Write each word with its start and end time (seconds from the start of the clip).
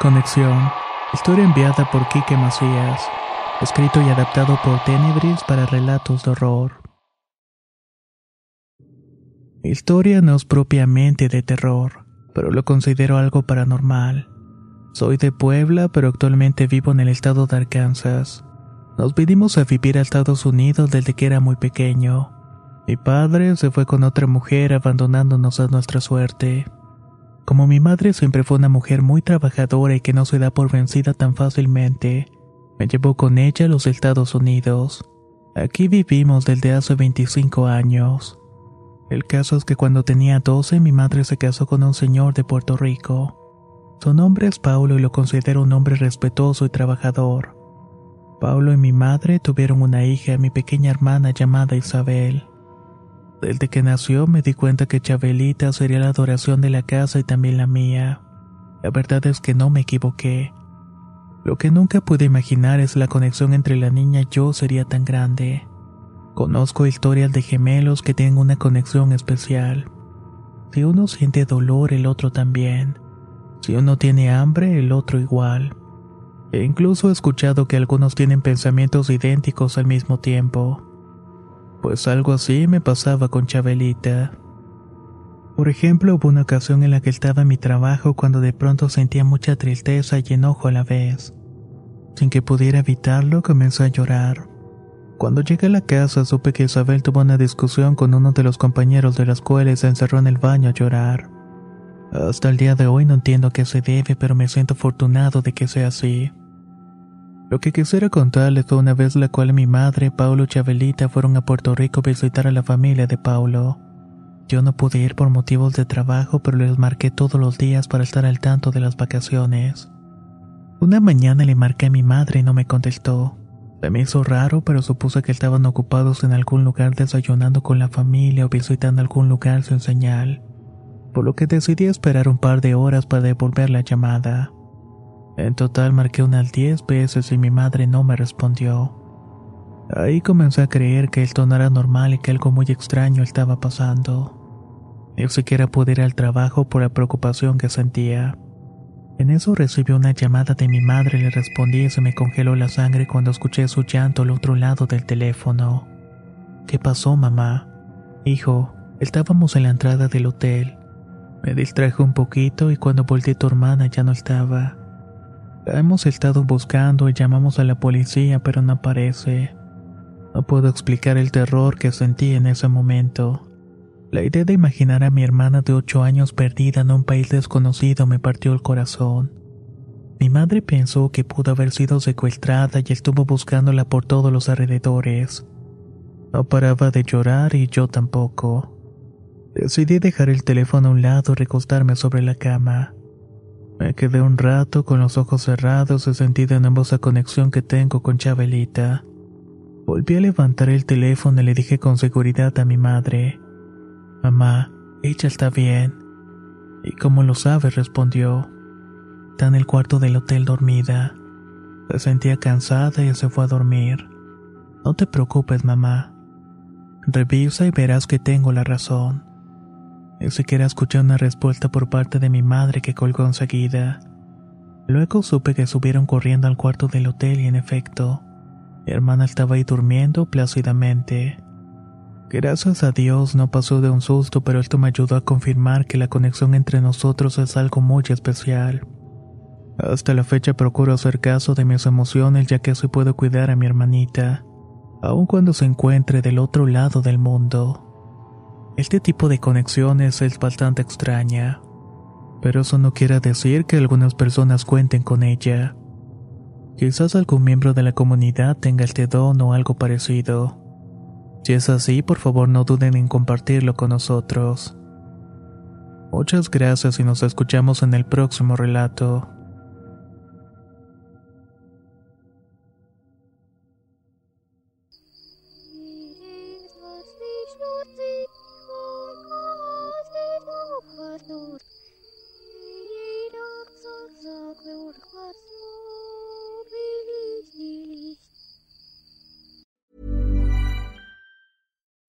Conexión. 0.00 0.58
Historia 1.12 1.44
enviada 1.44 1.90
por 1.90 2.08
Quique 2.08 2.34
Macías. 2.34 3.02
Escrito 3.60 4.00
y 4.00 4.08
adaptado 4.08 4.58
por 4.64 4.82
Tenebris 4.84 5.44
para 5.46 5.66
relatos 5.66 6.24
de 6.24 6.30
horror. 6.30 6.72
Historia 9.62 10.22
no 10.22 10.36
es 10.36 10.46
propiamente 10.46 11.28
de 11.28 11.42
terror, 11.42 12.06
pero 12.34 12.50
lo 12.50 12.64
considero 12.64 13.18
algo 13.18 13.42
paranormal. 13.42 14.30
Soy 14.94 15.18
de 15.18 15.32
Puebla, 15.32 15.88
pero 15.88 16.08
actualmente 16.08 16.66
vivo 16.66 16.92
en 16.92 17.00
el 17.00 17.08
estado 17.08 17.46
de 17.46 17.58
Arkansas. 17.58 18.42
Nos 18.96 19.14
vinimos 19.14 19.58
a 19.58 19.64
vivir 19.64 19.98
a 19.98 20.00
Estados 20.00 20.46
Unidos 20.46 20.90
desde 20.90 21.12
que 21.12 21.26
era 21.26 21.40
muy 21.40 21.56
pequeño. 21.56 22.32
Mi 22.88 22.96
padre 22.96 23.54
se 23.56 23.70
fue 23.70 23.84
con 23.84 24.02
otra 24.04 24.26
mujer 24.26 24.72
abandonándonos 24.72 25.60
a 25.60 25.66
nuestra 25.66 26.00
suerte. 26.00 26.64
Como 27.50 27.66
mi 27.66 27.80
madre 27.80 28.12
siempre 28.12 28.44
fue 28.44 28.58
una 28.58 28.68
mujer 28.68 29.02
muy 29.02 29.22
trabajadora 29.22 29.96
y 29.96 30.00
que 30.00 30.12
no 30.12 30.24
se 30.24 30.38
da 30.38 30.52
por 30.52 30.70
vencida 30.70 31.14
tan 31.14 31.34
fácilmente, 31.34 32.30
me 32.78 32.86
llevó 32.86 33.16
con 33.16 33.38
ella 33.38 33.66
a 33.66 33.68
los 33.68 33.88
Estados 33.88 34.36
Unidos. 34.36 35.04
Aquí 35.56 35.88
vivimos 35.88 36.44
desde 36.44 36.72
hace 36.72 36.94
25 36.94 37.66
años. 37.66 38.38
El 39.10 39.24
caso 39.24 39.56
es 39.56 39.64
que 39.64 39.74
cuando 39.74 40.04
tenía 40.04 40.38
12 40.38 40.78
mi 40.78 40.92
madre 40.92 41.24
se 41.24 41.38
casó 41.38 41.66
con 41.66 41.82
un 41.82 41.92
señor 41.92 42.34
de 42.34 42.44
Puerto 42.44 42.76
Rico. 42.76 43.96
Su 44.00 44.14
nombre 44.14 44.46
es 44.46 44.60
Paulo 44.60 44.96
y 44.96 45.02
lo 45.02 45.10
considero 45.10 45.62
un 45.62 45.72
hombre 45.72 45.96
respetuoso 45.96 46.66
y 46.66 46.68
trabajador. 46.68 47.58
Paulo 48.40 48.72
y 48.72 48.76
mi 48.76 48.92
madre 48.92 49.40
tuvieron 49.40 49.82
una 49.82 50.04
hija, 50.04 50.38
mi 50.38 50.50
pequeña 50.50 50.92
hermana 50.92 51.32
llamada 51.32 51.74
Isabel. 51.74 52.44
Desde 53.40 53.68
que 53.68 53.82
nació 53.82 54.26
me 54.26 54.42
di 54.42 54.52
cuenta 54.52 54.86
que 54.86 55.00
Chabelita 55.00 55.72
sería 55.72 55.98
la 55.98 56.08
adoración 56.08 56.60
de 56.60 56.68
la 56.68 56.82
casa 56.82 57.18
y 57.18 57.24
también 57.24 57.56
la 57.56 57.66
mía. 57.66 58.20
La 58.82 58.90
verdad 58.90 59.26
es 59.26 59.40
que 59.40 59.54
no 59.54 59.70
me 59.70 59.80
equivoqué. 59.80 60.52
Lo 61.42 61.56
que 61.56 61.70
nunca 61.70 62.02
pude 62.02 62.26
imaginar 62.26 62.80
es 62.80 62.96
la 62.96 63.08
conexión 63.08 63.54
entre 63.54 63.76
la 63.76 63.90
niña 63.90 64.22
y 64.22 64.28
yo 64.30 64.52
sería 64.52 64.84
tan 64.84 65.06
grande. 65.06 65.66
Conozco 66.34 66.86
historias 66.86 67.32
de 67.32 67.40
gemelos 67.40 68.02
que 68.02 68.12
tienen 68.12 68.36
una 68.36 68.56
conexión 68.56 69.12
especial. 69.12 69.90
Si 70.72 70.84
uno 70.84 71.08
siente 71.08 71.46
dolor, 71.46 71.94
el 71.94 72.06
otro 72.06 72.30
también. 72.30 72.98
Si 73.62 73.74
uno 73.74 73.96
tiene 73.96 74.30
hambre, 74.30 74.78
el 74.78 74.92
otro 74.92 75.18
igual. 75.18 75.76
E 76.52 76.62
incluso 76.62 77.08
he 77.08 77.12
escuchado 77.12 77.66
que 77.66 77.76
algunos 77.76 78.14
tienen 78.14 78.42
pensamientos 78.42 79.08
idénticos 79.08 79.78
al 79.78 79.86
mismo 79.86 80.18
tiempo. 80.18 80.89
Pues 81.82 82.06
algo 82.08 82.32
así 82.32 82.66
me 82.66 82.80
pasaba 82.80 83.28
con 83.28 83.46
Chabelita. 83.46 84.32
Por 85.56 85.68
ejemplo, 85.68 86.14
hubo 86.14 86.28
una 86.28 86.42
ocasión 86.42 86.82
en 86.82 86.90
la 86.90 87.00
que 87.00 87.10
estaba 87.10 87.42
en 87.42 87.48
mi 87.48 87.56
trabajo 87.56 88.14
cuando 88.14 88.40
de 88.40 88.52
pronto 88.52 88.88
sentía 88.88 89.24
mucha 89.24 89.56
tristeza 89.56 90.18
y 90.18 90.24
enojo 90.32 90.68
a 90.68 90.72
la 90.72 90.84
vez. 90.84 91.34
Sin 92.16 92.30
que 92.30 92.42
pudiera 92.42 92.80
evitarlo, 92.80 93.42
comencé 93.42 93.84
a 93.84 93.88
llorar. 93.88 94.48
Cuando 95.18 95.42
llegué 95.42 95.66
a 95.66 95.70
la 95.70 95.82
casa 95.82 96.24
supe 96.24 96.52
que 96.52 96.64
Isabel 96.64 97.02
tuvo 97.02 97.20
una 97.20 97.36
discusión 97.36 97.94
con 97.94 98.14
uno 98.14 98.32
de 98.32 98.42
los 98.42 98.56
compañeros 98.56 99.16
de 99.16 99.26
la 99.26 99.32
escuela 99.32 99.70
y 99.70 99.76
se 99.76 99.88
encerró 99.88 100.18
en 100.18 100.26
el 100.26 100.38
baño 100.38 100.70
a 100.70 100.72
llorar. 100.72 101.30
Hasta 102.12 102.48
el 102.48 102.56
día 102.56 102.74
de 102.74 102.86
hoy 102.86 103.04
no 103.04 103.14
entiendo 103.14 103.50
qué 103.50 103.64
se 103.64 103.82
debe, 103.82 104.16
pero 104.16 104.34
me 104.34 104.48
siento 104.48 104.74
afortunado 104.74 105.42
de 105.42 105.52
que 105.52 105.68
sea 105.68 105.88
así. 105.88 106.32
Lo 107.50 107.58
que 107.58 107.72
quisiera 107.72 108.10
contarles 108.10 108.64
fue 108.66 108.78
una 108.78 108.94
vez 108.94 109.16
la 109.16 109.28
cual 109.28 109.52
mi 109.52 109.66
madre, 109.66 110.12
Paulo 110.12 110.44
y 110.44 110.46
Chabelita 110.46 111.08
fueron 111.08 111.36
a 111.36 111.44
Puerto 111.44 111.74
Rico 111.74 111.98
a 111.98 112.08
visitar 112.08 112.46
a 112.46 112.52
la 112.52 112.62
familia 112.62 113.08
de 113.08 113.18
Paulo. 113.18 113.80
Yo 114.46 114.62
no 114.62 114.76
pude 114.76 115.00
ir 115.00 115.16
por 115.16 115.30
motivos 115.30 115.72
de 115.72 115.84
trabajo, 115.84 116.38
pero 116.38 116.58
les 116.58 116.78
marqué 116.78 117.10
todos 117.10 117.40
los 117.40 117.58
días 117.58 117.88
para 117.88 118.04
estar 118.04 118.24
al 118.24 118.38
tanto 118.38 118.70
de 118.70 118.78
las 118.78 118.96
vacaciones. 118.96 119.90
Una 120.80 121.00
mañana 121.00 121.44
le 121.44 121.56
marqué 121.56 121.86
a 121.86 121.90
mi 121.90 122.04
madre 122.04 122.38
y 122.38 122.42
no 122.44 122.54
me 122.54 122.66
contestó. 122.66 123.36
Se 123.82 123.90
me 123.90 124.00
hizo 124.00 124.22
raro, 124.22 124.60
pero 124.60 124.80
supuse 124.80 125.20
que 125.20 125.32
estaban 125.32 125.66
ocupados 125.66 126.22
en 126.22 126.32
algún 126.32 126.62
lugar 126.62 126.94
desayunando 126.94 127.64
con 127.64 127.80
la 127.80 127.88
familia 127.88 128.46
o 128.46 128.48
visitando 128.48 129.02
algún 129.02 129.28
lugar 129.28 129.64
sin 129.64 129.80
señal, 129.80 130.40
por 131.12 131.24
lo 131.24 131.34
que 131.34 131.48
decidí 131.48 131.86
esperar 131.86 132.28
un 132.28 132.38
par 132.38 132.60
de 132.60 132.76
horas 132.76 133.06
para 133.06 133.22
devolver 133.22 133.70
la 133.70 133.80
llamada. 133.80 134.52
En 135.40 135.54
total 135.54 135.94
marqué 135.94 136.22
unas 136.22 136.52
10 136.52 136.86
veces 136.86 137.32
y 137.32 137.38
mi 137.38 137.50
madre 137.50 137.86
no 137.86 138.04
me 138.04 138.14
respondió. 138.14 138.94
Ahí 139.96 140.20
comencé 140.20 140.60
a 140.60 140.66
creer 140.66 141.08
que 141.08 141.22
esto 141.22 141.46
no 141.46 141.56
era 141.56 141.70
normal 141.70 142.12
y 142.12 142.18
que 142.18 142.30
algo 142.30 142.52
muy 142.52 142.66
extraño 142.68 143.22
estaba 143.22 143.58
pasando. 143.58 145.14
Ni 145.16 145.26
siquiera 145.30 145.66
pude 145.66 145.92
ir 145.92 146.02
al 146.02 146.14
trabajo 146.14 146.68
por 146.68 146.82
la 146.82 146.90
preocupación 146.90 147.56
que 147.56 147.70
sentía. 147.70 148.36
En 149.18 149.30
eso 149.30 149.54
recibí 149.54 149.94
una 149.94 150.12
llamada 150.12 150.52
de 150.54 150.68
mi 150.68 150.82
madre 150.82 151.18
le 151.18 151.30
respondí 151.30 151.84
y 151.84 151.90
se 151.90 152.02
me 152.02 152.14
congeló 152.14 152.54
la 152.54 152.68
sangre 152.68 153.06
cuando 153.06 153.30
escuché 153.30 153.66
su 153.66 153.82
llanto 153.82 154.22
al 154.22 154.30
otro 154.30 154.54
lado 154.56 154.86
del 154.86 155.06
teléfono. 155.06 155.88
¿Qué 156.66 156.78
pasó, 156.78 157.16
mamá? 157.16 157.66
Hijo, 158.26 158.74
estábamos 159.00 159.56
en 159.56 159.62
la 159.62 159.70
entrada 159.70 160.08
del 160.08 160.26
hotel. 160.26 160.76
Me 161.42 161.54
distraje 161.54 162.02
un 162.02 162.12
poquito 162.12 162.70
y 162.70 162.76
cuando 162.76 163.04
volteé 163.04 163.34
tu 163.34 163.46
hermana 163.46 163.86
ya 163.86 164.02
no 164.02 164.12
estaba. 164.12 164.79
Hemos 165.66 166.06
estado 166.06 166.44
buscando 166.44 167.08
y 167.08 167.12
llamamos 167.12 167.58
a 167.58 167.64
la 167.64 167.78
policía, 167.78 168.42
pero 168.42 168.62
no 168.62 168.74
aparece. 168.74 169.54
No 170.34 170.46
puedo 170.46 170.68
explicar 170.68 171.18
el 171.18 171.30
terror 171.30 171.78
que 171.78 171.92
sentí 171.92 172.34
en 172.34 172.46
ese 172.46 172.68
momento. 172.68 173.46
La 174.10 174.22
idea 174.22 174.44
de 174.44 174.54
imaginar 174.54 175.04
a 175.04 175.10
mi 175.10 175.22
hermana 175.22 175.62
de 175.62 175.72
ocho 175.72 176.02
años 176.02 176.32
perdida 176.32 176.80
en 176.80 176.90
un 176.90 177.04
país 177.04 177.28
desconocido 177.28 178.06
me 178.06 178.18
partió 178.18 178.52
el 178.52 178.62
corazón. 178.62 179.32
Mi 180.18 180.30
madre 180.30 180.62
pensó 180.62 181.12
que 181.12 181.24
pudo 181.24 181.52
haber 181.52 181.70
sido 181.70 182.00
secuestrada 182.00 182.80
y 182.84 182.92
estuvo 182.92 183.24
buscándola 183.24 183.84
por 183.84 184.04
todos 184.04 184.32
los 184.32 184.48
alrededores. 184.48 185.46
No 186.32 186.44
paraba 186.44 186.90
de 186.90 187.02
llorar 187.02 187.54
y 187.54 187.68
yo 187.68 187.86
tampoco. 187.88 188.76
Decidí 189.54 189.98
dejar 189.98 190.28
el 190.30 190.44
teléfono 190.44 190.88
a 190.88 190.92
un 190.92 191.02
lado 191.02 191.32
y 191.32 191.34
recostarme 191.36 191.96
sobre 191.96 192.22
la 192.22 192.34
cama. 192.34 192.94
Quedé 194.00 194.22
un 194.22 194.38
rato 194.38 194.86
con 194.86 194.98
los 194.98 195.18
ojos 195.18 195.42
cerrados 195.42 196.08
y 196.08 196.14
sentí 196.14 196.46
de 196.46 196.58
nuevo 196.58 196.80
esa 196.80 196.96
conexión 196.96 197.50
que 197.50 197.60
tengo 197.60 198.02
con 198.02 198.16
Chabelita. 198.16 199.04
Volví 199.84 200.16
a 200.16 200.20
levantar 200.22 200.70
el 200.70 200.86
teléfono 200.86 201.42
y 201.42 201.44
le 201.44 201.52
dije 201.52 201.78
con 201.78 201.98
seguridad 201.98 202.58
a 202.58 202.64
mi 202.64 202.78
madre, 202.78 203.38
Mamá, 204.22 204.72
ella 205.02 205.28
está 205.28 205.50
bien. 205.50 205.92
¿Y 206.82 206.92
cómo 206.92 207.22
lo 207.24 207.34
sabes? 207.34 207.74
respondió. 207.74 208.48
Está 209.32 209.48
en 209.48 209.54
el 209.54 209.66
cuarto 209.66 209.98
del 209.98 210.16
hotel 210.16 210.46
dormida. 210.46 211.14
Se 211.90 211.98
sentía 211.98 212.38
cansada 212.38 213.04
y 213.04 213.14
se 213.14 213.28
fue 213.28 213.44
a 213.44 213.48
dormir. 213.48 214.08
No 214.82 214.94
te 214.94 215.06
preocupes, 215.06 215.62
mamá. 215.62 216.14
Revisa 217.02 217.66
y 217.66 217.70
verás 217.70 218.06
que 218.06 218.18
tengo 218.18 218.50
la 218.50 218.64
razón. 218.64 219.29
Siquiera 220.28 220.66
escuché 220.66 221.00
una 221.00 221.16
respuesta 221.16 221.70
por 221.70 221.88
parte 221.88 222.18
de 222.18 222.28
mi 222.28 222.42
madre 222.42 222.82
que 222.82 222.94
colgó 222.94 223.24
enseguida. 223.24 224.00
Luego 224.86 225.22
supe 225.22 225.54
que 225.54 225.66
subieron 225.66 226.06
corriendo 226.06 226.46
al 226.46 226.56
cuarto 226.56 226.88
del 226.88 227.06
hotel 227.06 227.40
y 227.40 227.46
en 227.46 227.56
efecto, 227.56 228.22
mi 228.86 228.92
hermana 228.92 229.24
estaba 229.24 229.56
ahí 229.56 229.64
durmiendo 229.64 230.26
plácidamente. 230.26 231.38
Gracias 232.28 232.84
a 232.84 232.92
Dios 232.92 233.34
no 233.34 233.50
pasó 233.50 233.80
de 233.80 233.90
un 233.90 234.00
susto, 234.00 234.42
pero 234.42 234.60
esto 234.60 234.78
me 234.78 234.88
ayudó 234.88 235.16
a 235.16 235.24
confirmar 235.24 235.86
que 235.86 235.98
la 235.98 236.08
conexión 236.08 236.54
entre 236.54 236.80
nosotros 236.80 237.38
es 237.38 237.56
algo 237.56 237.80
muy 237.80 238.04
especial. 238.08 238.86
Hasta 239.78 240.14
la 240.14 240.22
fecha 240.22 240.54
procuro 240.54 240.92
hacer 240.92 241.20
caso 241.20 241.54
de 241.54 241.64
mis 241.64 241.86
emociones 241.86 242.46
ya 242.46 242.60
que 242.60 242.70
así 242.70 242.86
puedo 242.86 243.16
cuidar 243.16 243.50
a 243.50 243.56
mi 243.56 243.66
hermanita. 243.66 244.44
aun 245.02 245.26
cuando 245.26 245.54
se 245.54 245.64
encuentre 245.64 246.20
del 246.22 246.38
otro 246.38 246.66
lado 246.66 247.00
del 247.00 247.18
mundo. 247.18 247.89
Este 248.76 249.00
tipo 249.00 249.28
de 249.28 249.38
conexiones 249.38 250.22
es 250.22 250.38
bastante 250.38 250.82
extraña, 250.82 251.60
pero 252.40 252.62
eso 252.62 252.78
no 252.78 252.92
quiere 252.92 253.20
decir 253.20 253.66
que 253.66 253.76
algunas 253.76 254.14
personas 254.14 254.64
cuenten 254.64 255.02
con 255.02 255.22
ella. 255.22 255.76
Quizás 256.76 257.14
algún 257.14 257.44
miembro 257.44 257.74
de 257.74 257.82
la 257.82 257.92
comunidad 257.92 258.56
tenga 258.56 258.84
este 258.84 259.06
don 259.06 259.40
o 259.40 259.52
algo 259.52 259.74
parecido. 259.74 260.58
Si 261.44 261.52
es 261.52 261.68
así, 261.68 262.02
por 262.02 262.18
favor 262.18 262.48
no 262.48 262.64
duden 262.64 262.96
en 262.96 263.08
compartirlo 263.08 263.74
con 263.74 263.90
nosotros. 263.90 264.76
Muchas 266.12 266.50
gracias 266.50 266.98
y 266.98 267.04
nos 267.04 267.22
escuchamos 267.22 267.82
en 267.82 267.94
el 267.94 268.04
próximo 268.06 268.56
relato. 268.56 269.28